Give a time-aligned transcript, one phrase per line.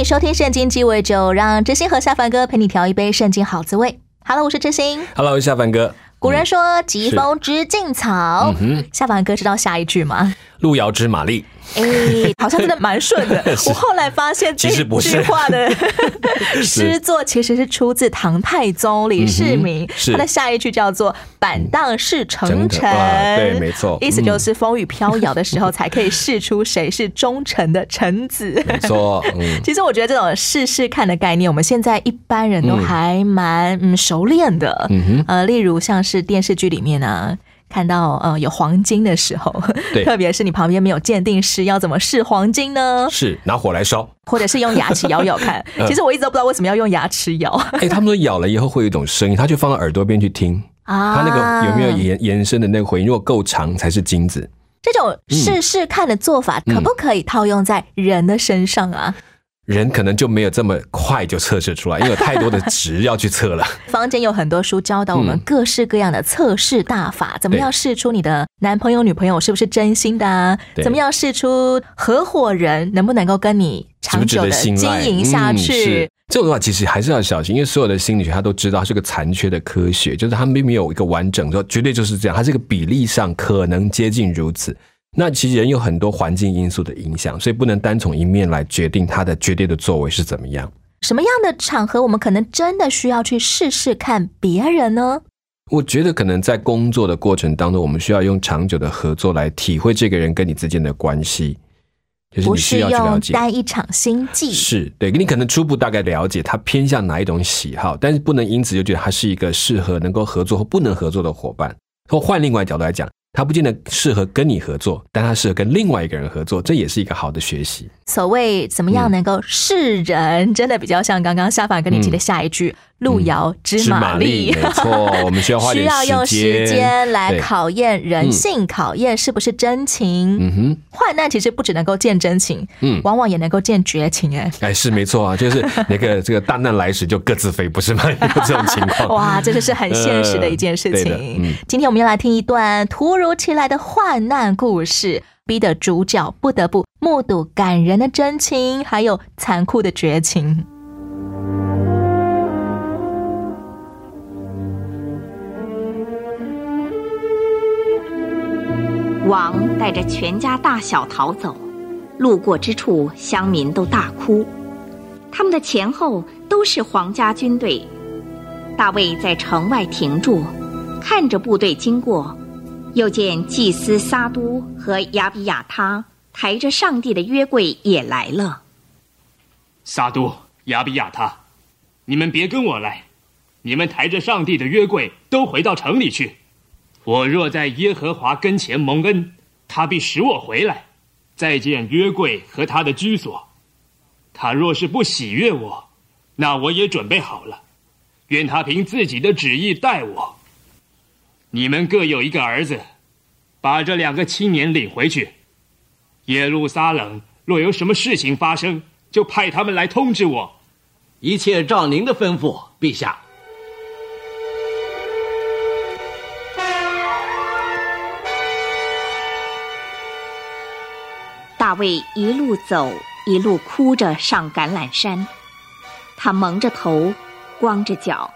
[0.00, 4.00] 你收听《圣经鸡尾酒》，让知心和下凡哥陪你调一杯圣经好滋味。
[4.24, 5.06] Hello，我是知心。
[5.14, 10.34] Hello，下凡哥，古人说“疾风知劲草”，嗯下凡哥知道下一句吗？
[10.60, 11.44] 路遥知马力，
[11.76, 11.82] 哎，
[12.38, 13.42] 好像真的蛮顺的。
[13.66, 14.84] 我后来发现这句
[15.22, 15.70] 话的
[16.62, 22.92] 诗作其实是出自唐太宗李世民嗯，他的下一句叫做“板荡是成真臣”，
[23.36, 28.62] 对没错意思就是风雨飘摇的时候才可以试出谁是忠诚的臣子。
[28.66, 34.86] 没错， 嗯，其实我觉得这种试试看的概念，我们现在一般人都还蛮嗯熟练的。
[34.90, 37.38] 嗯哼呃，例如像是电视剧里面呢。
[37.70, 39.54] 看到呃有黄金的时候，
[39.94, 43.08] 对特别是你旁边没有鉴定师，要怎么试黄金呢？
[43.10, 44.06] 是拿火来烧。
[44.26, 45.64] 或者是用牙齿咬咬看。
[45.78, 54.50] 嗯其实我一直都不知道为什么要用牙齿咬哎，他们说咬了以后会有一种声音，他就放到耳朵边去听，啊它那个有没有延延伸的那个回音，如果够长才是金子。
[54.82, 59.14] 这种试试看的做法，嗯可不可以套用在人的身上啊？
[59.70, 63.64] 人可能就没有这么快就测试出来，因为有太多的值要去测了。
[63.86, 70.58] 坊间有很多书教导我们嗯各式各样的测试大法，怎么对样试出你的男朋友、女朋友是不是真心的啊？
[70.82, 74.76] 怎么样试出合伙人能不能够跟你长久的经？
[75.04, 76.10] 营下嗯去是？
[76.28, 84.76] 这种的话，其实还是要小心，因为所有的心理学他都知道它是个残缺的科学，就是它并没有一个完整说绝对就是这样，它这个比例上可能接近如此。
[85.16, 90.70] 那其实人有很多环境因素的影响，所以不能单从一面来决定他的绝对的作为是怎么样。
[91.02, 95.22] 什么样的场合我们可能真的需要去试试看别人呢？
[95.70, 101.56] 我觉得可能在工作的过程当中，我们需要用长久的合作来体会这个人跟你之间的关系，
[102.34, 103.32] 就是不你需要去了解。
[103.32, 104.52] 单一场心计。
[104.52, 111.74] 是对，你可能初步大概了解他偏向哪一种喜好，但是不能因此就觉得他是一个适合能够合作或不能合作的伙伴。
[112.08, 117.88] 或换另外角度来讲，他不见得适合跟你合作，但他适合跟另外一个人合作，这也是一个好的学习。
[118.06, 124.90] 所谓怎么样能够示人，真的比较像刚刚夏凡跟你提的下一句“路遥知是马力”没错，
[125.24, 130.38] 我们 需要花需点要用时间来考验人性，考验是不是真情。
[130.40, 134.38] 嗯哼，患难其实不只能够见真情，嗯往往也能够见绝情。
[134.38, 138.04] 哎，哎，是没错啊， 就是那个这个大难来时就各自飞，不是吗？
[138.10, 139.08] 有这种情况。
[139.08, 141.54] 哇，这就是很现实的一件事情。
[141.66, 150.64] 今天我们要来听一段突如其来的患难故事，逼得主角不得不目睹感人的真情，还有残酷的绝情。
[159.30, 161.56] 王带着全家大小逃走，
[162.18, 164.44] 路过之处，乡民都大哭。
[165.30, 167.80] 他们的前后都是皇家军队。
[168.76, 170.42] 大卫在城外停住，
[171.00, 172.36] 看着部队经过，
[172.94, 178.62] 又见祭司撒都和亚比亚他抬着上帝的约柜也来了。
[179.84, 181.32] 撒都、亚比亚他，
[182.06, 183.04] 你们别跟我来，
[183.62, 186.34] 你们抬着上帝的约柜都回到城里去。
[187.10, 189.32] 我若在耶和华跟前蒙恩，
[189.66, 190.84] 他必使我回来，
[191.34, 193.48] 再见约柜和他的居所。
[194.32, 195.88] 他若是不喜悦我，
[196.36, 197.62] 那我也准备好了，
[198.28, 200.36] 愿他凭自己的旨意待我。
[201.50, 202.80] 你们各有一个儿子，
[203.60, 205.30] 把这两个青年领回去。
[206.26, 210.60] 耶路撒冷若有什么事情发生，就派他们来通知我。
[211.18, 213.18] 一切照您的吩咐，陛下。
[221.70, 222.92] 大卫一路走，
[223.26, 225.24] 一路哭着上橄榄山。
[226.16, 227.14] 他蒙着头，
[227.60, 228.34] 光着脚，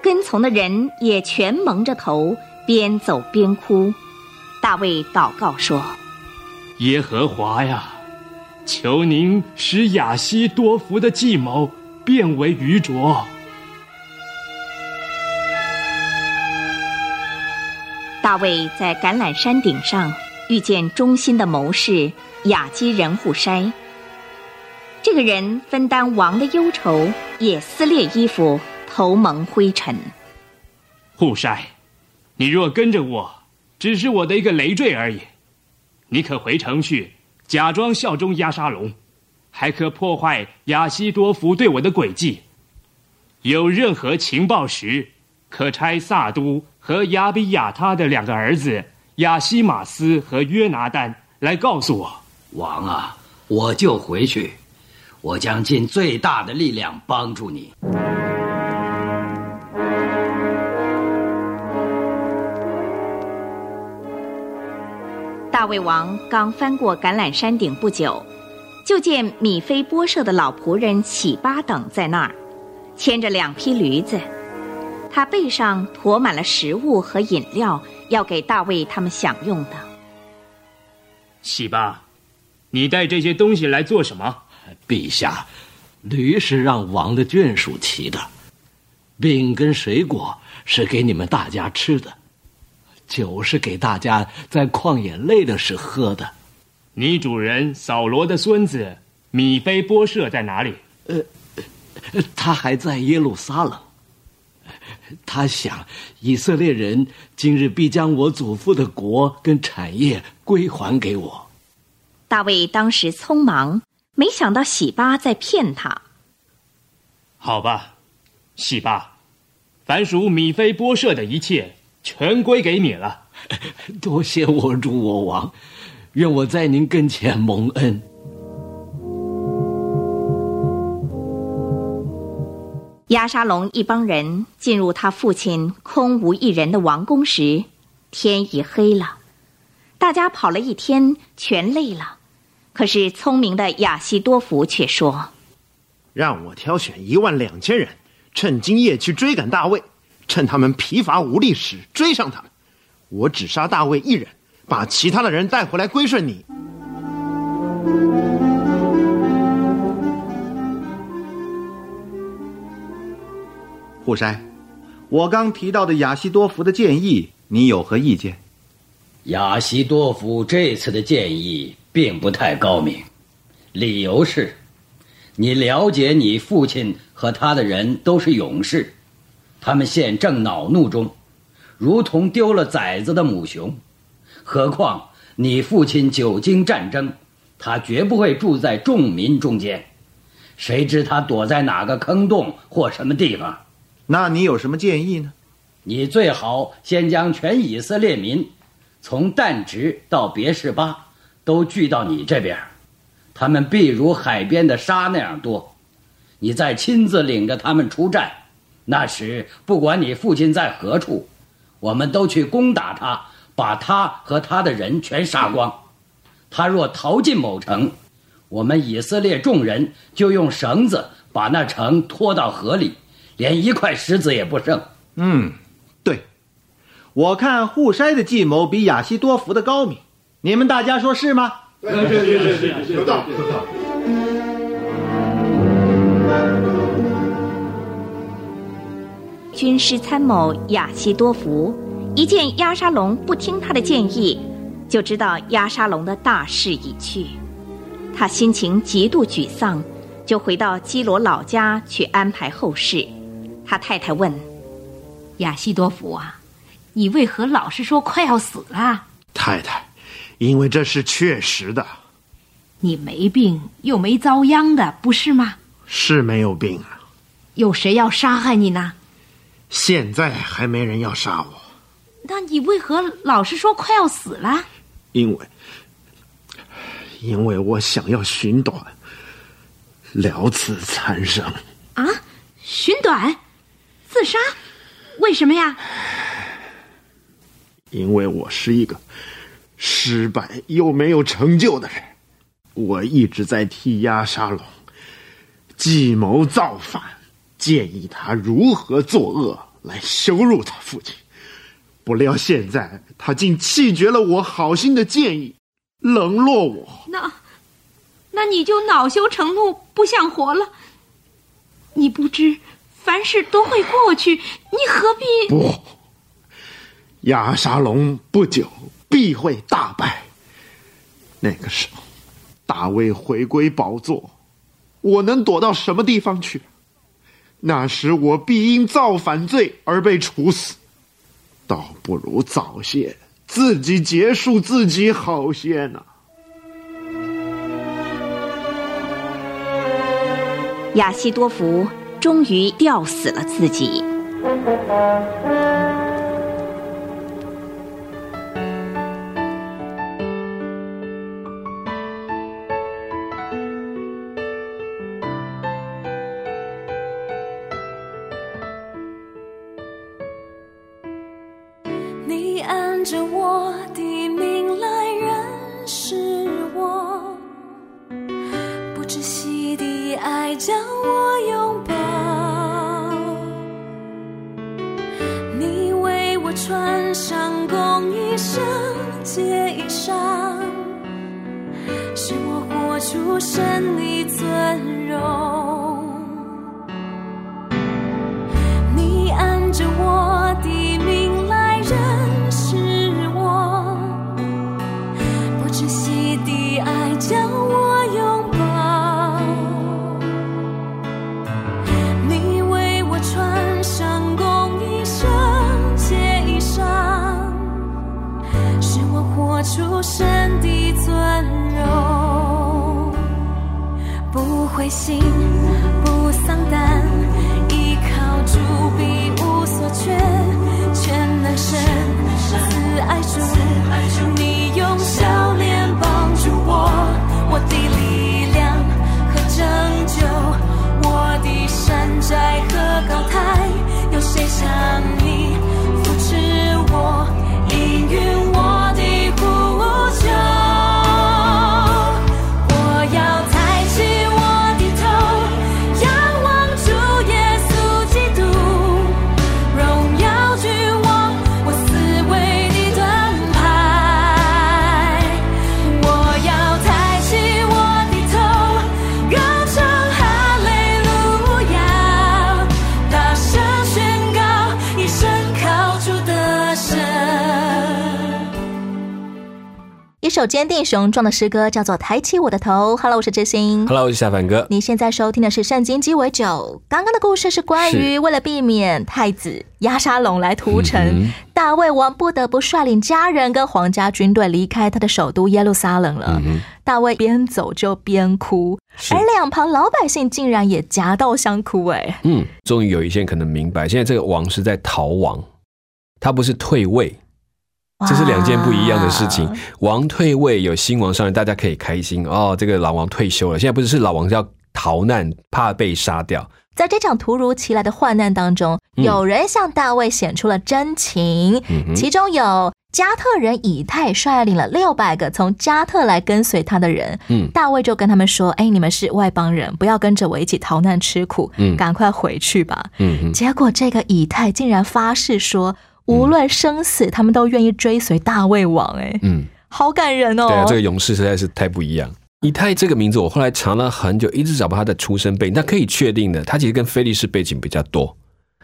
[0.00, 2.36] 跟从的人也全蒙着头，
[2.68, 3.92] 边走边哭。
[4.62, 5.82] 大卫祷告说
[6.78, 7.86] 耶和华呀，
[8.64, 11.68] 求您使亚西多福的计谋
[12.04, 13.26] 变为愚拙。
[18.22, 20.14] 大卫在橄榄山顶上
[20.50, 22.10] 遇见忠心的谋士
[22.46, 23.72] 雅基人户筛。
[25.00, 27.08] 这个人分担王的忧愁，
[27.38, 28.58] 也撕裂衣服，
[28.88, 29.96] 头蒙灰尘。
[31.14, 31.60] 护筛，
[32.34, 33.30] 你若跟着我，
[33.78, 35.20] 只是我的一个累赘而已。
[36.08, 37.12] 你可回城去，
[37.46, 38.92] 假装效忠押沙龙，
[39.52, 42.40] 还可破坏亚西多夫对我的诡计。
[43.42, 45.10] 有任何情报时，
[45.48, 48.86] 可差萨都和亚比亚他的两个儿子
[49.20, 52.10] 亚西马斯和约拿丹来告诉我。
[52.52, 53.16] 王啊，
[53.48, 54.52] 我就回去，
[55.20, 57.70] 我将尽最大的力量帮助你。
[65.52, 68.24] 大卫王刚翻过橄榄山顶不久，
[68.86, 72.34] 就见米菲波设的老仆人喜巴等在那儿，
[72.96, 74.18] 牵着两匹驴子，
[75.12, 79.72] 他背上驮满了食物和饮料，要给大卫他们享用的。
[81.42, 82.02] 喜巴，
[82.70, 84.36] 你带这些东西来做什么？
[84.86, 85.46] 陛下，
[86.02, 88.20] 驴是让王的眷属骑的，
[89.18, 92.12] 饼跟水果是给你们大家吃的，
[93.08, 96.30] 酒是给大家在旷野累的时喝的。
[96.94, 98.96] 你主人扫罗的孙子
[99.30, 100.74] 米菲波设在哪里？
[101.06, 101.20] 呃
[102.36, 103.78] 他还在耶路撒冷。
[105.26, 105.86] 他想，
[106.20, 107.06] 以色列人
[107.36, 111.46] 今日必将我祖父的国跟产业归还给我。
[112.28, 113.82] 大卫当时匆忙，
[114.14, 116.02] 没想到喜巴在骗他。
[117.36, 117.94] 好吧，
[118.54, 119.16] 喜巴，
[119.84, 123.22] 凡属米菲波设的一切，全归给你了。
[124.00, 125.52] 多谢我主我王，
[126.12, 128.02] 愿我在您跟前蒙恩。
[133.10, 137.64] 亚沙龙一帮人进入他父亲空无一人的王宫时，
[138.12, 139.16] 天已黑了。
[139.98, 142.18] 大家跑了一天，全累了。
[142.72, 145.30] 可是聪明的亚西多福却说
[146.14, 147.88] ：“让我挑选一万两千人，
[148.32, 149.82] 趁今夜去追赶大卫，
[150.28, 152.48] 趁他们疲乏无力时追上他们。
[153.08, 154.28] 我只杀大卫一人，
[154.68, 156.44] 把其他的人带回来归顺你。”
[164.04, 164.34] 户筛，
[165.10, 168.38] 我刚提到的亚西多福的建议，你有何意见？
[169.24, 173.02] 亚西多夫这次的建议并不太高明，
[173.72, 174.56] 理由是，
[175.36, 178.94] 你了解你父亲和他的人都是勇士，
[179.60, 181.10] 他们现正恼怒中，
[181.76, 183.76] 如同丢了崽子的母熊。
[184.42, 187.12] 何况你父亲久经战争，
[187.58, 189.84] 他绝不会住在众民中间，
[190.56, 193.58] 谁知他躲在哪个坑洞或什么地方？
[194.12, 195.32] 那你有什么建议呢？
[195.84, 198.50] 你最好先将全以色列民。
[199.00, 201.06] 从但直到别是巴，
[201.44, 202.58] 都聚到你这边，
[203.32, 205.76] 他们必如海边的沙那样多。
[206.40, 208.32] 你再亲自领着他们出战，
[208.84, 211.28] 那时不管你父亲在何处，
[211.78, 215.72] 我们都去攻打他，把他和他的人全杀光。
[216.50, 217.92] 他若逃进某城，
[218.48, 222.94] 我们以色列众人就用绳子把那城拖到河里，
[223.40, 224.82] 连一块石子也不剩。
[225.16, 225.52] 嗯。
[226.04, 226.24] 对
[227.14, 229.96] 我看户筛的计谋比亚西多福的高明，
[230.42, 231.50] 你们大家说是吗？
[231.80, 233.70] 对对对对对，有道理有道理。
[239.54, 241.74] 军师参谋亚西多福
[242.14, 244.38] 一见亚沙龙不听他的建议，
[244.86, 247.24] 就知道亚沙龙的大势已去，
[248.14, 249.82] 他心情极度沮丧，
[250.26, 253.06] 就回到基罗老家去安排后事。
[253.70, 254.34] 他太太问
[255.36, 256.40] 亚西多福啊。
[256.92, 259.04] 你为何老是说快要死了？
[259.32, 259.88] 太太，
[260.38, 261.86] 因为这是确实的。
[262.80, 265.54] 你没病又没遭殃的，不是吗？
[265.86, 266.98] 是没有病啊。
[267.54, 268.92] 有谁要杀害你呢？
[269.68, 271.62] 现在还没人要杀我。
[272.24, 274.64] 那你为何老是说快要死了？
[275.12, 275.46] 因为，
[277.20, 278.84] 因为我想要寻短，
[280.10, 281.44] 了此残生。
[281.94, 282.04] 啊，
[282.60, 283.32] 寻短，
[284.10, 284.38] 自杀？
[285.20, 285.76] 为什么呀？
[287.90, 289.00] 因为我是一个
[289.76, 292.02] 失败又没有成就的人，
[292.74, 294.60] 我一直在替亚沙龙
[295.76, 297.00] 计谋造反，
[297.56, 301.14] 建议他如何作恶来羞辱他父亲。
[302.02, 305.54] 不料现在他竟弃绝了我好心的建议，
[306.00, 307.04] 冷落我。
[307.08, 307.32] 那，
[308.32, 310.72] 那你就恼羞成怒，不想活了？
[311.94, 312.58] 你不知
[313.02, 315.74] 凡事都会过去，你何必不？
[317.22, 318.66] 亚沙龙不久
[319.08, 320.22] 必会大败。
[321.40, 322.02] 那个时候，
[322.66, 324.30] 大卫回归宝座，
[325.00, 326.60] 我能躲到什么地方去？
[327.60, 330.76] 那时我必因造反罪而被处死，
[331.66, 333.16] 倒不如早些
[333.46, 336.02] 自己结束自己好些呢。
[340.94, 341.86] 亚西多福
[342.20, 344.04] 终于吊死了自己。
[362.26, 363.39] 你按着我
[414.32, 415.20] 不灰心，
[416.04, 417.02] 不丧胆，
[417.68, 418.58] 依靠主
[418.96, 420.16] 必无所缺，
[420.94, 421.78] 全能神
[422.38, 426.88] 慈爱主，你用笑脸帮助我，
[427.50, 428.76] 我的力量
[429.30, 429.66] 和拯
[430.06, 430.24] 救，
[431.08, 432.59] 我的山寨。
[470.20, 472.94] 一首坚定雄壮的诗歌，叫做《抬起我的头》。
[473.00, 473.86] Hello，我是知心。
[473.86, 474.66] Hello，我是夏凡哥。
[474.68, 476.44] 你现在收听的是《圣经鸡尾酒》。
[476.90, 486.38] 刚刚的故事是关于为了避免太子押沙龙来屠城，嗯大卫王不得不率领家人跟皇家军队离开他的首都耶路撒冷了。
[486.44, 488.78] 嗯大卫边走就边哭，
[489.12, 491.86] 而两旁老百姓竟然也夹道相哭。
[491.86, 495.42] 哎，嗯，终于有一些人可能明白，现在这个王是在逃亡，
[496.20, 497.18] 他不是退位，
[498.08, 499.48] 这是两件不一样的事情。
[499.80, 503.58] 王退位有新王上任，大家可以开心哦，这个老王退休了。
[503.58, 506.48] 现在不是是老王要逃难，怕被杀掉。
[506.74, 517.18] 在这场突如其来的患难当中，嗯有人向大卫显出了真情，嗯其中有加特人以太率领了六百个从加特来跟随他的人。
[517.28, 522.82] 嗯大卫就跟他们说：“哎，你们是外邦人，不要跟着我一起逃难吃苦，嗯赶快回去吧。
[522.98, 525.76] 嗯，结果这个以太竟然发誓说，
[526.10, 528.86] 无论生死，他们都愿意追随大卫王。
[528.98, 530.48] 哎，嗯，好感人哦！
[530.48, 532.10] 对啊，这个勇士实在是太不一样。
[532.40, 535.54] 以太这个名字，我后来查了很久，一直找不到他的出生背景。
[535.54, 538.16] 但可以确定的，他其实跟菲利士背景比较多。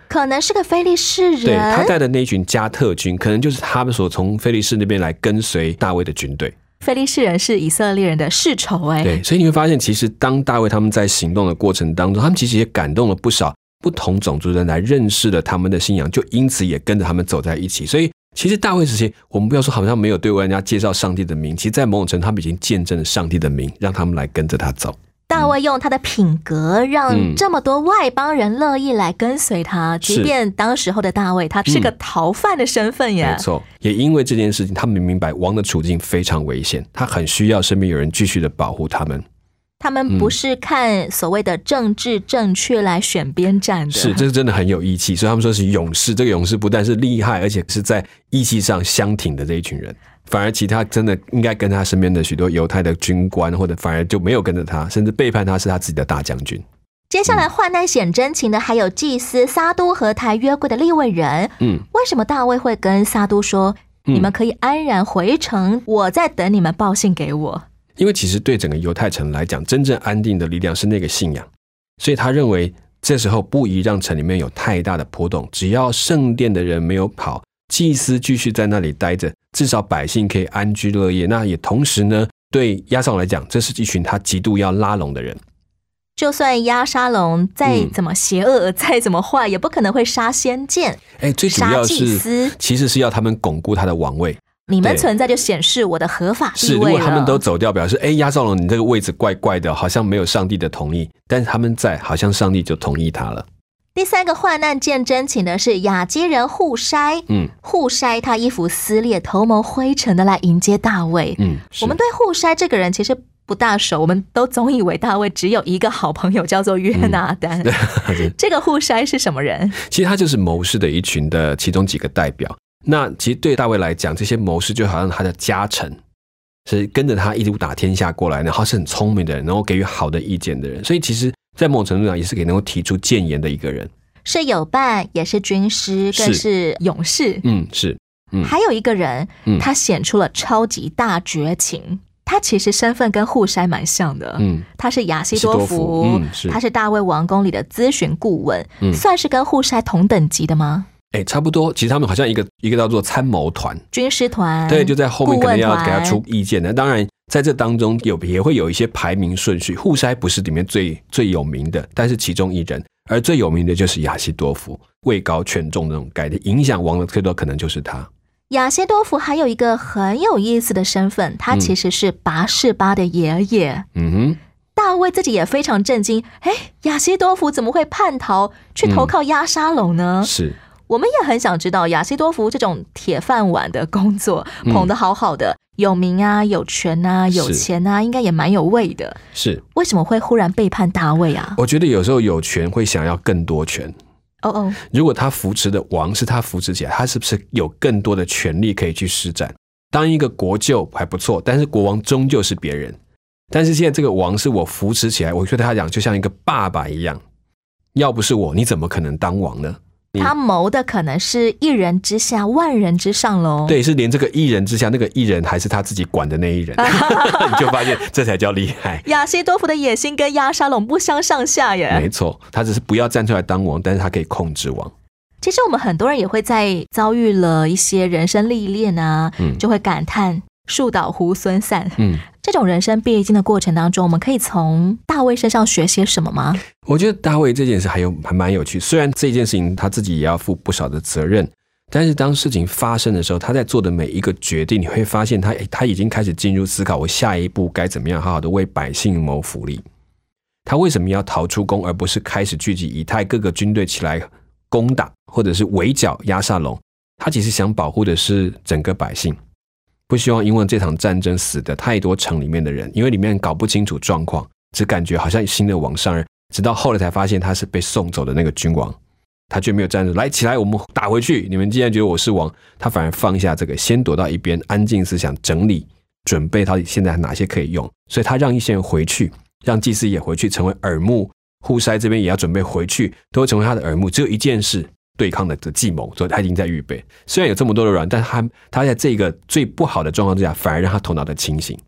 [0.09, 6.55] 可能是个菲利士人，对他带的那群加特军，可能就是他们所从菲利士那边来跟随大卫的军队。
[6.81, 8.87] 菲利士人是以色列人的世仇。
[8.89, 13.55] 哎，对，所以你会发现，其实当大卫他们在行动的过程当中，他们其实也感动了不少
[13.87, 17.87] 不同种族的人来认识了他们的信仰，就因此也跟着他们走在一起。
[17.87, 24.93] 所以，其实大卫时期，我们不要说好像没有对外人家介绍上帝的名，其实，在某种程度，他们已经见证了上帝的名，让他们来跟着他走。
[25.29, 29.97] 大卫用他的品格，让嗯这么多外邦人乐意来跟随他。
[29.99, 33.31] 即便当时候的大卫，他是个嗯逃犯的身份耶。
[33.31, 39.23] 没错，也因为这件事情，他们明白王的处境非常危险，他很需要身边有人继续的保护他们。
[39.79, 43.93] 他们不是看所谓的政治正确来选边站的。
[43.93, 46.15] 是，这是真的很有义气，所以他们说是勇士。
[46.15, 49.95] 这个勇士不但是厉害，而且是在义气上相挺的这一群人。
[50.25, 56.61] 反而其他真的应该跟他身边的许多犹太的军官，或者反而就没有跟着他，甚至背叛他是他自己的大将军。
[57.09, 61.49] 接下来患难显真情的还有祭司撒都和他约柜的立位人。
[61.61, 67.63] 嗯，为什么大卫会跟撒都说：“嗯你们可以安然回城，我在等你们报信给我。”
[67.97, 71.47] 因为其实对整个犹太城来讲，真正安定的力量是那个信仰，
[72.03, 81.27] 所以他认为这时候不宜让城里面有太大的波动，只要圣殿的人没有跑，祭司继续在那里待着，至少百姓可以安居乐业。
[81.27, 85.37] 那也同时呢，对亚萨龙来讲，这是一群他极度要拉拢的人。
[86.17, 90.99] 就算押沙龙再怎么邪恶、再怎么坏，也不可能会杀先见。
[91.21, 94.35] 哎，最主要是其实是要他们巩固他的王位。
[94.69, 101.09] 你们存在就显示我的合法是，地位如果他们都走掉，表示哎，亚绍龙你这个位置怪怪的，好像没有上帝的同意。
[101.29, 103.47] 但是他们在，好像上帝就同意他了。
[103.95, 107.23] 第三个患难见真情的是雅基人户筛。
[107.29, 111.37] 嗯户筛他衣服撕裂、头蒙灰尘的来迎接大卫。
[111.39, 117.65] 嗯，我们对户筛这个人其实不大熟，我们都总以为大卫只有一个好朋友叫做约拿丹。
[118.13, 119.73] 是这个户筛是什么人？
[119.91, 122.55] 其实他就是谋士的一群的其中几个代表。
[122.89, 125.93] 那其实对大卫来讲，这些谋士就好像他的家臣，
[126.71, 130.85] 是跟着他一路打天下过来，然后是很聪明的人，然后给予好的意见的人。
[130.85, 133.89] 所以其实，在某种程度上，也是给能够提出谏言的一个人。
[134.23, 137.41] 是友伴，也是军师，更是是勇士。
[137.45, 137.97] 嗯，是，
[138.33, 142.01] 嗯，还有一个人，嗯他显出了超级大绝情。
[142.25, 150.87] 他其实身份跟户筛蛮像的，嗯，他是亚西多福福，嗯是他是大卫王宫里的咨询顾问，嗯算是跟户筛同等级的吗？
[151.13, 151.73] 哎，差不多。
[151.73, 156.73] 其实他们好像一个一个叫做参谋团，军师团，对，就在后面可能要给他出意见的。
[156.73, 168.07] 当然，在这当中有也会有一些排名顺序，互筛不是里面最最有名的，但是其中一人，而最有名的就是亚西多夫，位高权重的那种概念，影响王的最多可能就是他。
[168.51, 173.85] 亚西多夫还有一个很有意思的身份，他嗯其实是拔士巴的爷爷。
[173.95, 174.37] 嗯哼，
[174.73, 180.23] 大卫自己也非常震惊，哎，亚西多夫怎么会叛逃去投靠押沙龙呢？
[180.25, 180.55] 是，
[180.87, 189.17] 我们也很想知道亚西多夫这种铁饭碗的工作嗯捧得好好的，有名啊，有权啊，有是钱啊，应该也蛮有位的。
[189.35, 189.63] 是。
[189.75, 191.55] 为什么会忽然背叛大卫啊？
[191.59, 193.93] 我觉得有时候有权会想要更多权。
[194.43, 199.53] 哦哦，如果他扶持的王是他扶持起来，他是不是有更多的权利可以去施展？
[199.91, 202.95] 当一个国舅还不错，但是国王终究是别人。
[203.51, 207.21] 但是现在这个王是我扶持起来，我对他讲就像一个爸爸一样。
[207.95, 209.77] 要不是我，你怎么可能当王呢？
[210.17, 216.77] 你他谋的可能是一人之下，万人之上喽。，对，是连这个一人之下，那个一人还是他自己管的那一人，
[217.51, 219.03] 你就发现这才叫厉害。
[219.07, 221.99] 亚西多夫的野心跟亚沙龙不相上下耶。
[222.01, 224.93] 没错，他只是不要站出来当王，但是他可以控制王。
[225.41, 231.89] 其实我们很多人也会在遭遇了一些人生历练啊，嗯就会感叹树倒猢狲散。
[231.99, 236.55] 嗯，这种人生必经的过程当中，我们可以从大卫身上学些什么吗？
[236.87, 241.51] 我觉得大卫这件事还有还蛮有趣，虽然这件事情他自己也要负不少的责任，
[241.91, 249.81] 但是当事情发生的时候，他在做的每一个决定，你会发现他他已经开始进入思考，我下一步该怎么样好好的为百姓谋福利。
[250.65, 254.23] 他为什么要逃出宫，而不是开始聚集以太各个军队起来
[254.69, 256.79] 攻打，或者是围剿亚萨龙？
[257.17, 259.37] 他其实想保护的是整个百姓，
[260.09, 268.95] 不希望因为这场战争死的太多城里面的人，因为里面搞不清楚状况，只感觉好像新的王上任，直到后来才发现他是被送走的那个君王，
[269.49, 271.47] 他却没有站着来起来，我们打回去。
[271.51, 275.87] 你们既然觉得我是王，他反而放下这个，先躲到一边，安静思想，整理
[276.25, 279.33] 准备到底现在哪些可以用，所以他让一些人回去，
[279.65, 281.31] 让祭司也回去，成为耳目。
[281.65, 284.09] 户筛这边也要准备回去，都会成为他的耳目。
[284.09, 287.05] 只有一件事，对抗的的计谋，所以他已经在预备。
[287.27, 291.79] 虽然有这么多的软，但他他在这个最不好的状况之下，反而让他头脑的清醒。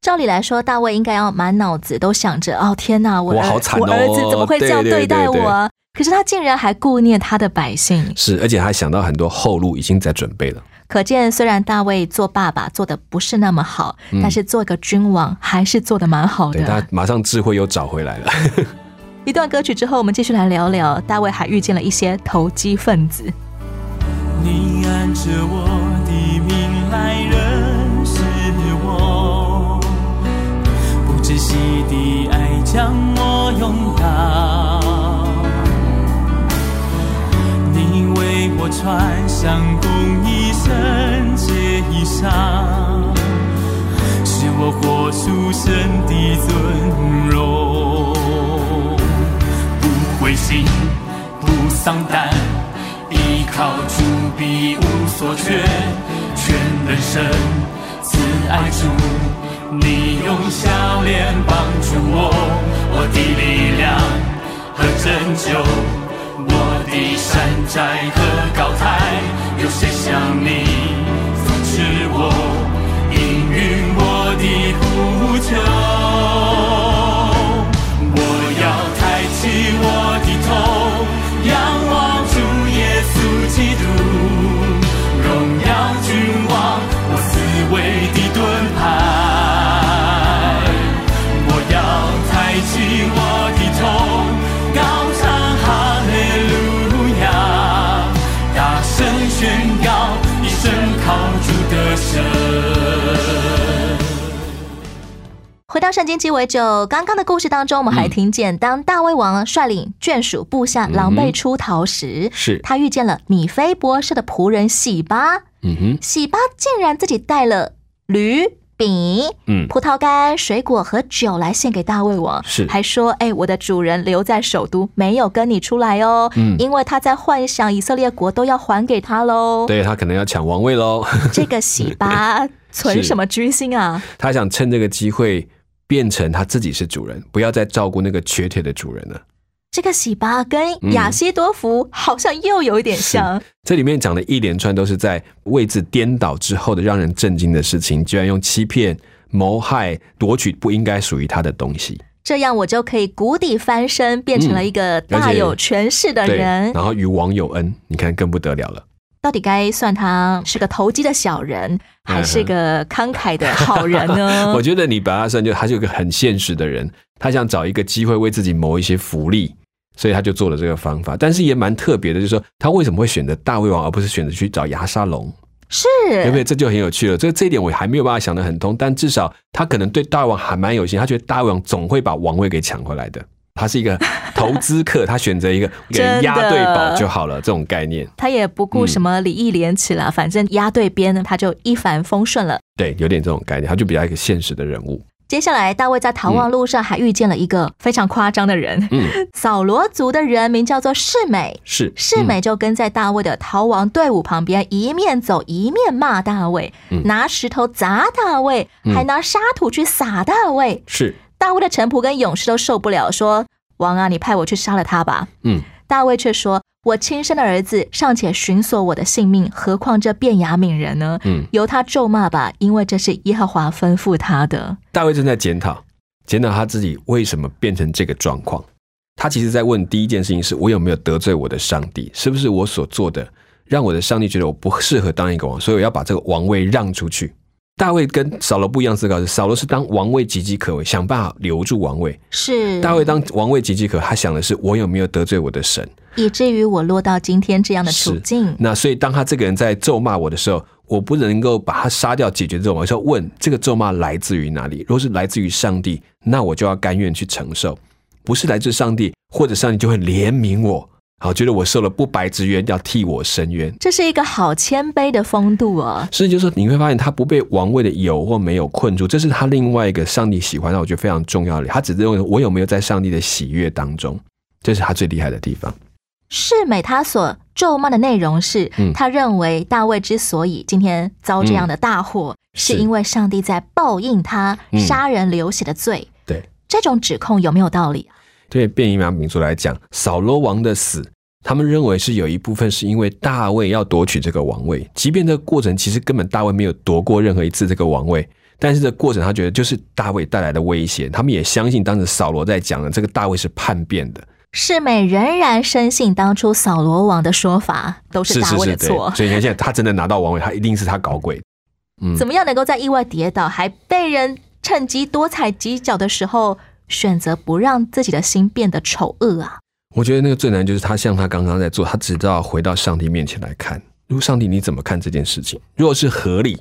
[0.00, 5.68] 照理来说，大卫应该要满脑子都想着：哦，天哪，我儿我好惨哦我儿子怎么会这样对待我啊？
[5.98, 10.62] 可是他竟然还顾念他的百姓，是，而且他想到很多后路已经在准备了。
[10.86, 16.86] 可见虽然大卫做爸爸做的不是那么好，嗯但是做一个君王还是做的蛮好的他。
[16.90, 18.30] 马上智慧又找回来了。
[19.24, 23.24] 一段歌曲之后，我们继续来聊聊大卫还遇见了一些投机分子。
[24.42, 25.68] 你按着我
[26.06, 26.10] 的
[26.46, 28.22] 命来认识
[28.82, 29.78] 我，
[31.06, 31.54] 不窒息
[31.90, 32.47] 的爱
[54.38, 55.60] 必无所缺，
[56.36, 56.54] 全
[56.86, 57.26] 能神
[58.02, 58.16] 慈
[58.48, 58.86] 爱主，
[59.72, 62.30] 你用笑脸帮助我，
[62.92, 63.98] 我的力量
[64.76, 65.58] 和拯救。
[66.50, 66.52] 我
[66.86, 67.26] 的山
[67.66, 68.16] 寨和
[68.56, 68.86] 高台，
[69.60, 70.06] 有谁像
[70.40, 70.64] 你
[71.34, 72.16] 扶持我，
[73.10, 73.18] 应
[73.50, 73.56] 允
[73.96, 74.00] 我
[74.38, 74.42] 的
[74.78, 76.07] 呼求？
[106.08, 115.36] 经鸡尾酒，刚刚的故事当中，我们还听见，当大卫王率领眷属部下狼狈出逃时，是他遇见了米菲博士的仆人喜巴。
[115.60, 117.72] 嗯哼，喜巴竟然自己带了
[118.06, 118.42] 驴
[118.78, 131.04] 饼、嗯葡萄干、水果和酒来献给大卫王，是还说：“哎，我的主人留在首都，没有跟你出来哦，嗯因为他在幻想以色列国都要还给他喽。”对他可能要抢王位喽。
[131.30, 134.02] 这个喜巴 存什么居心啊？
[134.16, 135.46] 他想趁这个机会
[135.88, 139.20] 变成他自己是主人，不要再照顾那个瘸腿的主人了。
[139.70, 143.40] 这个喜巴跟亚西多福好像又有一点像。
[143.64, 148.96] 这里面讲的一连串都是在位置颠倒之后的让人震惊的事情，居然用欺骗、
[149.30, 152.00] 谋害、夺取不应该属于他的东西。
[152.24, 156.72] 这样我就可以谷底翻身，变成了一个大有权势的对，人。
[156.72, 158.84] 然后与王有恩，你看更不得了了。
[159.20, 164.52] 到底该算他是个投机的小人，还是个慷慨的好人呢？
[164.56, 169.54] 我觉得你把他算就他是一个很现实的人，他想找一个机会为自己谋一些福利，
[169.96, 171.16] 所以他就做了这个方法。
[171.16, 175.32] 但是也蛮特别的，就是说他为什么会选择大胃王，而不是选择去找牙沙龙？
[175.68, 176.42] 是，对不对？
[176.42, 177.18] 这就很有趣了。
[177.18, 183.22] 这这一点我还没有办法想得很通，但至少他可能对大胃王还蛮有心，他觉得大胃王总会把王位给抢回来的。
[183.58, 183.98] 他是一个
[184.34, 188.08] 投资客，他选择一个 人押对宝就好了，这种概念。
[188.16, 192.58] 他也不顾什么礼义廉耻啦，反正压对边呢，他就一帆风顺了。
[192.76, 195.02] 对，有点这种概念，他就比较一个现实的人物。
[195.26, 201.60] 接下来，大卫在逃亡路上还遇见了一个非常夸张的人，嗯， 扫罗族的人名叫做世美。
[201.64, 210.82] 是世美就跟在大卫的逃亡队伍旁边，一面走一面骂大卫，嗯拿石头砸大卫，嗯还拿沙土去撒大卫。
[210.86, 213.46] 是，大卫的臣仆跟勇士都受不了，说
[213.78, 221.18] ：“王啊，你派我去杀了他吧。”嗯，大卫却说：“我亲生的儿子尚且寻索我的性命，何况这便雅悯人呢？
[221.24, 224.76] 嗯由他咒骂吧，因为这是耶和华吩咐他的。
[224.92, 225.84] 大卫正在检讨，
[226.26, 228.62] 检讨他自己为什么变成这个状况。
[229.16, 232.10] 他其实在问第一件事情是：我有没有得罪我的上帝？
[232.14, 233.26] 是不是我所做的
[233.64, 237.32] 让我的上帝觉得我不适合当一个王，所以我要把这个王位让出去？
[237.78, 245.88] 大卫跟扫罗不一样思考是，扫罗是当王位岌岌可危，想办法留住王位；是大卫当王位岌岌可，他想的是我有没有得罪我的神？
[246.16, 248.52] 以至于我落到今天这样的处境。
[248.58, 254.80] 那所以当他这个人在咒骂我的时候，我不能够把他杀掉解决咒骂，我是要问这个咒骂来自于哪里？
[254.80, 257.72] 如果是来自于上帝，那我就要甘愿去承受；
[258.24, 263.74] 不是来自上帝，或者上帝就会怜悯我，好觉得我受了不白之冤，要替我伸冤。
[263.80, 266.06] 这是一个好谦卑的风度哦。
[266.12, 271.66] 甚至就是说，你会发现他不被王位的有或没有困住，这是他另外一个上帝喜欢让，我觉得非常重要的。
[271.66, 274.18] 他只是认为我有没有在上帝的喜悦当中，
[274.62, 275.74] 这是他最厉害的地方。
[276.28, 286.06] 世美他所咒骂的内容是，嗯他认为大卫之所以今天遭这样的大祸，是因为上帝在报应他嗯杀人流血的罪。
[286.26, 288.14] 对，这种指控有没有道理啊？
[288.48, 291.04] 对便雅悯族来讲，扫罗王的死，
[291.44, 309.12] 他们认为是有一部分是因为大卫要夺取这个王位，即便这个过程其实根本大卫没有夺过任何一次这个王位，但是这个过程他觉得就是大卫带来的威胁，他们也相信当时扫罗在讲的这个大卫是叛变的，世美仍然深信当初扫罗王的说法都是大卫的对错。
[309.14, 311.40] 所以你看现在他真的拿到王位，他一定是他搞鬼。
[312.00, 316.56] 嗯怎么样能够在意外跌倒，还被人趁机多踩几脚的时候，
[316.88, 319.58] 选择不让自己的心变得丑恶啊？
[319.94, 325.60] 我觉得那个最难就是他像他刚刚在做，他只知道回到上帝面前来看，如果上帝你怎么看这件事情？
[325.76, 326.60] 如果是合理，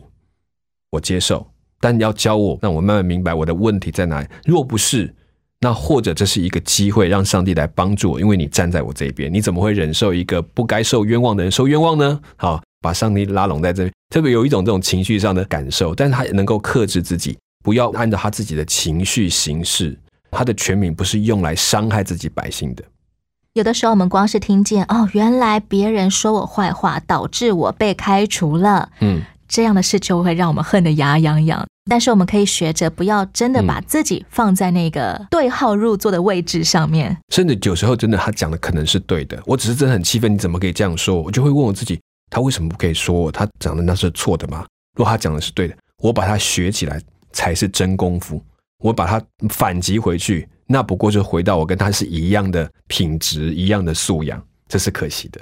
[0.92, 1.46] 我接受，
[1.80, 4.28] 但你要教我，让我慢慢明白我的问题在哪里。
[4.46, 5.14] 如果不是，
[5.60, 12.20] 那或者这是一个机会，让上帝来帮助我，因为你站在我这边，你怎么会忍受一个不该受冤枉的人受冤枉呢？
[12.38, 19.98] 好，把上帝拉拢在这边，特别有一种这种情绪上的感受，但是他也能够克制自己，不要按照他自己的情绪行事。
[20.38, 22.84] 他的权柄不是用来伤害自己百姓的。
[23.54, 31.66] 有的时候我们光是听见哦，原来别人说我坏话，导致我被开除了，嗯，这样的事就会让我们恨得牙痒痒。
[31.90, 37.18] 但是我们可以学着不要真的把自己放在那个对号入座的位置上面。
[37.34, 41.24] 甚至有时候真的他讲的可能是对的，我只是真的很气愤，你怎么可以这样说我？
[41.24, 43.32] 我就会问我自己，他为什么不可以说我？
[43.32, 44.64] 他讲的那是错的吗？
[44.96, 48.40] 如果他讲的是对的，我把它学起来才是真功夫。
[48.80, 55.42] 我把它反击回去，那不过就回到我跟他是一样的品质、一样的素养，这是可惜的。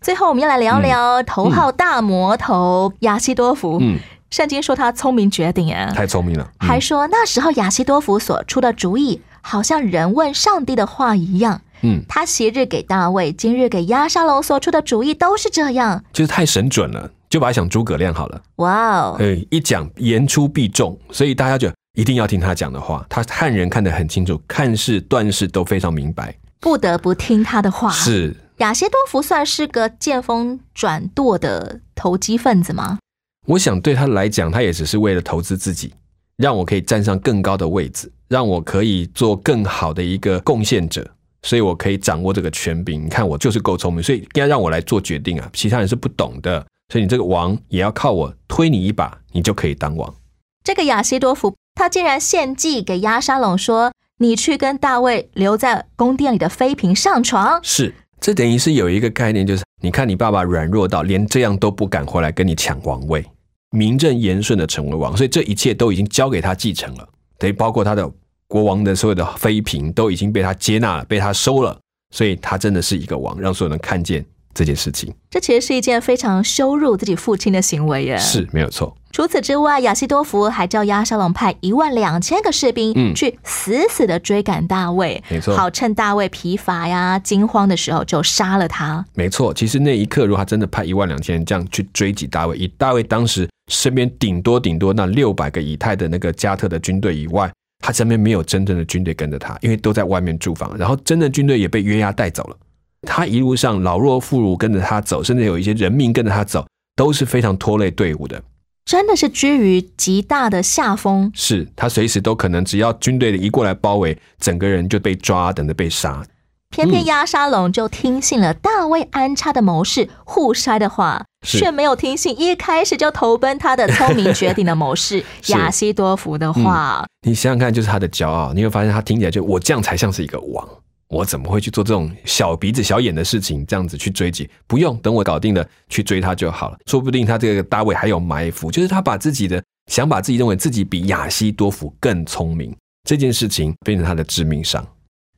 [0.00, 3.78] 最后，我们要来聊聊头号大魔头亚西多福。
[3.80, 3.98] 嗯，
[4.30, 6.44] 圣经说他聪明绝顶啊，太聪明了。
[6.60, 11.62] 嗯还说那时候亚西多福所出的主意，好像人问上帝的话一样。
[11.82, 16.02] 嗯，他昔日给大卫，今日给亚沙龙所出的主意都是这样。
[16.12, 18.42] 就是太神准了，就把它想诸葛亮好了。
[18.56, 19.16] 哇哦！
[19.20, 23.04] 哎，一讲言出必中，所以大家觉得一定要听他讲的话。
[23.08, 26.36] 他看人看得很清楚，看事断事都非常明白。
[26.60, 27.90] 不得不听他的话。
[27.90, 32.98] 是亚西多福算是个见风转舵的投机分子吗？
[33.46, 35.92] 我想对他来讲，他也只是为了投资自己，
[36.36, 41.06] 让我可以站上更高的位置，让我可以做更好的一个贡献者，
[41.42, 43.04] 所以我可以掌握这个权柄。
[43.04, 45.50] 你看我就是够聪明，所以应该让我来做决定啊！
[45.52, 50.14] 其他人是不懂的，所以你这个王也要靠我推你一把，你就可以当王。
[50.62, 63.24] 这个亚西多福他竟然献计给亚沙龙说：“你去跟大卫留在宫殿里的妃嫔上床。”是，这等于是有一个概念，就是你看你爸爸软弱到连这样都不敢回来跟你抢王位，
[63.70, 67.08] 名正言顺的成为王，所以这一切都已经交给他继承了，
[67.38, 68.08] 等于包括他的
[68.46, 71.76] 国王的所有的妃嫔都已经被他接纳了，被他收了，
[72.14, 75.12] 所以他真的是一个王，让所有人看见这件事情。
[75.28, 78.16] 这其实是一件非常羞辱自己父亲的行为耶。
[78.16, 78.96] 是没有错。
[79.14, 89.06] 除此之外，亚西多福还叫亚沙龙派一万两千个士兵嗯去死死的追赶大卫，没错好趁大卫疲乏呀、惊慌的时候就杀了他。
[89.14, 97.48] 没错，其实那一刻，如果他真的派一万两千人这样去追击大卫，以大卫当时身边顶多顶多那六百个以太的那个加特的军队以外，
[97.84, 102.56] 他身边没有真正的军队跟着他，因为都在外面驻防，然后真的军队也被约押带走了。
[103.06, 108.42] 他一路上老弱妇孺跟着他走，甚至有一些人民跟着他走，都是非常拖累队伍的。
[108.84, 111.30] 真的是居于极大的下风。
[111.34, 116.24] 是他随时都可能，只要军队一过来包围，整个人就被抓，等着被杀。
[116.70, 127.06] 偏偏亚沙龙就听信了大卫安插的谋士互筛的话，却没有听信一开始就投奔他的聪明绝顶的谋士 是亚西多福的话。
[127.24, 130.68] 你想想看，就是他的骄傲，你会发现他听起来就我这样才像是一个王，
[131.08, 133.64] 我怎么会去做这种小鼻子小眼的事情？
[133.66, 136.78] 这样子去追击，不用等我搞定了去追他就好了。
[136.86, 142.74] 说不定他这个大卫还有埋伏，就是他把自己的想把自己认为自己比亚西多夫更聪明
[143.08, 144.84] 这件事情变成他的致命伤。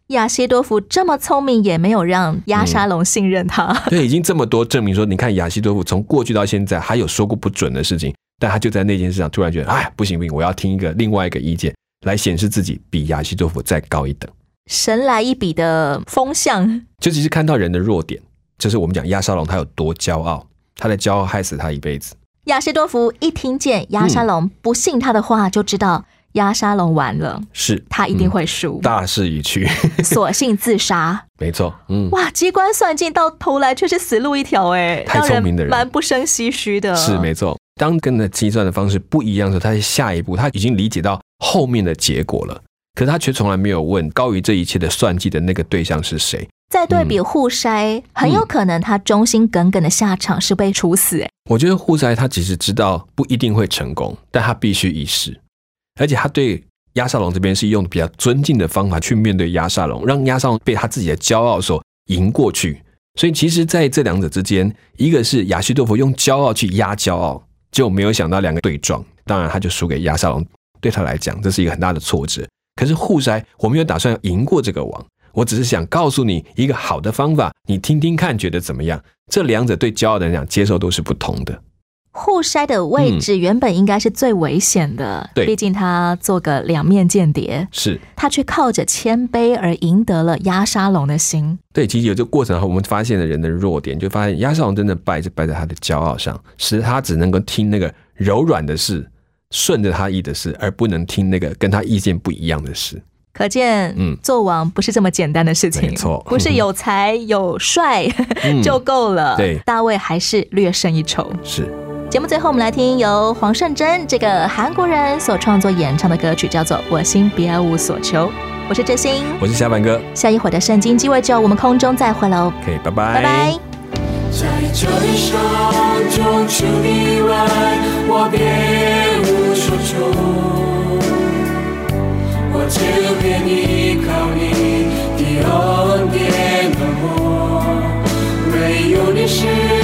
[0.08, 3.74] 亚西多夫这么聪明，也没有让亚沙龙信任他。
[3.90, 11.74] 对，已经这么多证明说，你看亚西多夫从过去到现在，还有说过不准的事情，但他就在那件事上突然觉得，哎，不行不行，我要听一个另外一个意见，
[12.06, 14.30] 来显示自己比亚西多夫再高一等。
[14.66, 18.20] 神来一笔的风向，就只是看到人的弱点，
[18.58, 22.14] 就是我们讲亚沙龙他有多骄傲，他的骄傲害死他一辈子。
[22.44, 29.68] 亚西多夫一听见亚沙龙不信他的话，就知道亚沙龙完了，是他一定会输，大势已去，
[30.04, 31.24] 索性自杀。
[31.38, 36.94] 没错，嗯，哇，机关算尽，到头来却是死路一条，哎，太聪明的人让蛮不生唏嘘的。
[36.94, 37.56] 是没错。
[37.80, 42.62] 当跟的计算的方式不一样的时候，他下一步他已经理解到后面的结果了，
[42.96, 46.48] 可是他却从来没有问高于这一切的算计的那个对象是谁。
[46.70, 51.20] 再对比户筛，很有可能他忠心耿耿的下场是被处死。
[51.20, 55.38] 哎，我觉得户筛他其实知道不一定会成功，但他必须一试，
[56.00, 62.82] 而且他对亚沙龙这边是用比较尊敬的方法去面对亚沙龙，让亚沙龙被他自己的骄傲所赢过去。
[63.20, 70.44] 所以其实在这两者之间，一个是亚西多夫用骄傲去压骄傲，结果没有想到两个对撞，当然他就输给亚沙龙。
[70.80, 72.46] 对他来讲，这是一个很大的挫折。
[72.76, 79.02] 可是互筛，我没有打算要赢过这个王，我只是想告诉你一个好的方法，你听听看，觉得怎么样？
[79.32, 81.62] 这两者对骄傲的人讲接受都是不同的。
[82.18, 91.58] 互筛的位置原本应该是最危险的，嗯对毕竟他做个两面间谍，是他却靠着谦卑而赢得了压沙龙的心。
[91.74, 99.06] 对，其实有这个过程后，我们发现了人的弱点，就发现压沙龙真的败是败在他的骄傲上，使他只能够听那个柔软的事，
[99.50, 103.02] 顺着他意的事，而不能听那个跟他意见不一样的事。
[103.32, 104.16] 可见，嗯。
[104.22, 106.24] 做王不是这么简单的事情，没错。
[106.28, 108.06] 不是有才有帅
[108.42, 108.60] 嗯。
[108.64, 109.36] 就够了。
[109.36, 109.58] 对。
[109.64, 111.30] 大卫还是略胜一筹。
[111.44, 111.68] 是。
[112.08, 118.26] 节目最后，我们来听由黄圣珍这个韩国人所创作演唱的歌曲，叫做《我心别无所求》。
[118.68, 123.58] 我是真心，我是小板哥，下一会儿的圣经鸡尾酒，我们空中再会喽，可以，拜拜，拜拜。
[124.32, 125.38] 在这一生
[126.10, 127.46] 中，除你外，
[128.08, 129.15] 我别
[129.84, 129.94] 中，
[132.52, 132.74] 我只
[133.22, 133.50] 愿依
[134.06, 134.40] 靠你
[135.16, 136.16] 的恩典
[136.76, 136.80] 和，
[138.52, 138.54] 唯
[138.90, 139.75] 有你。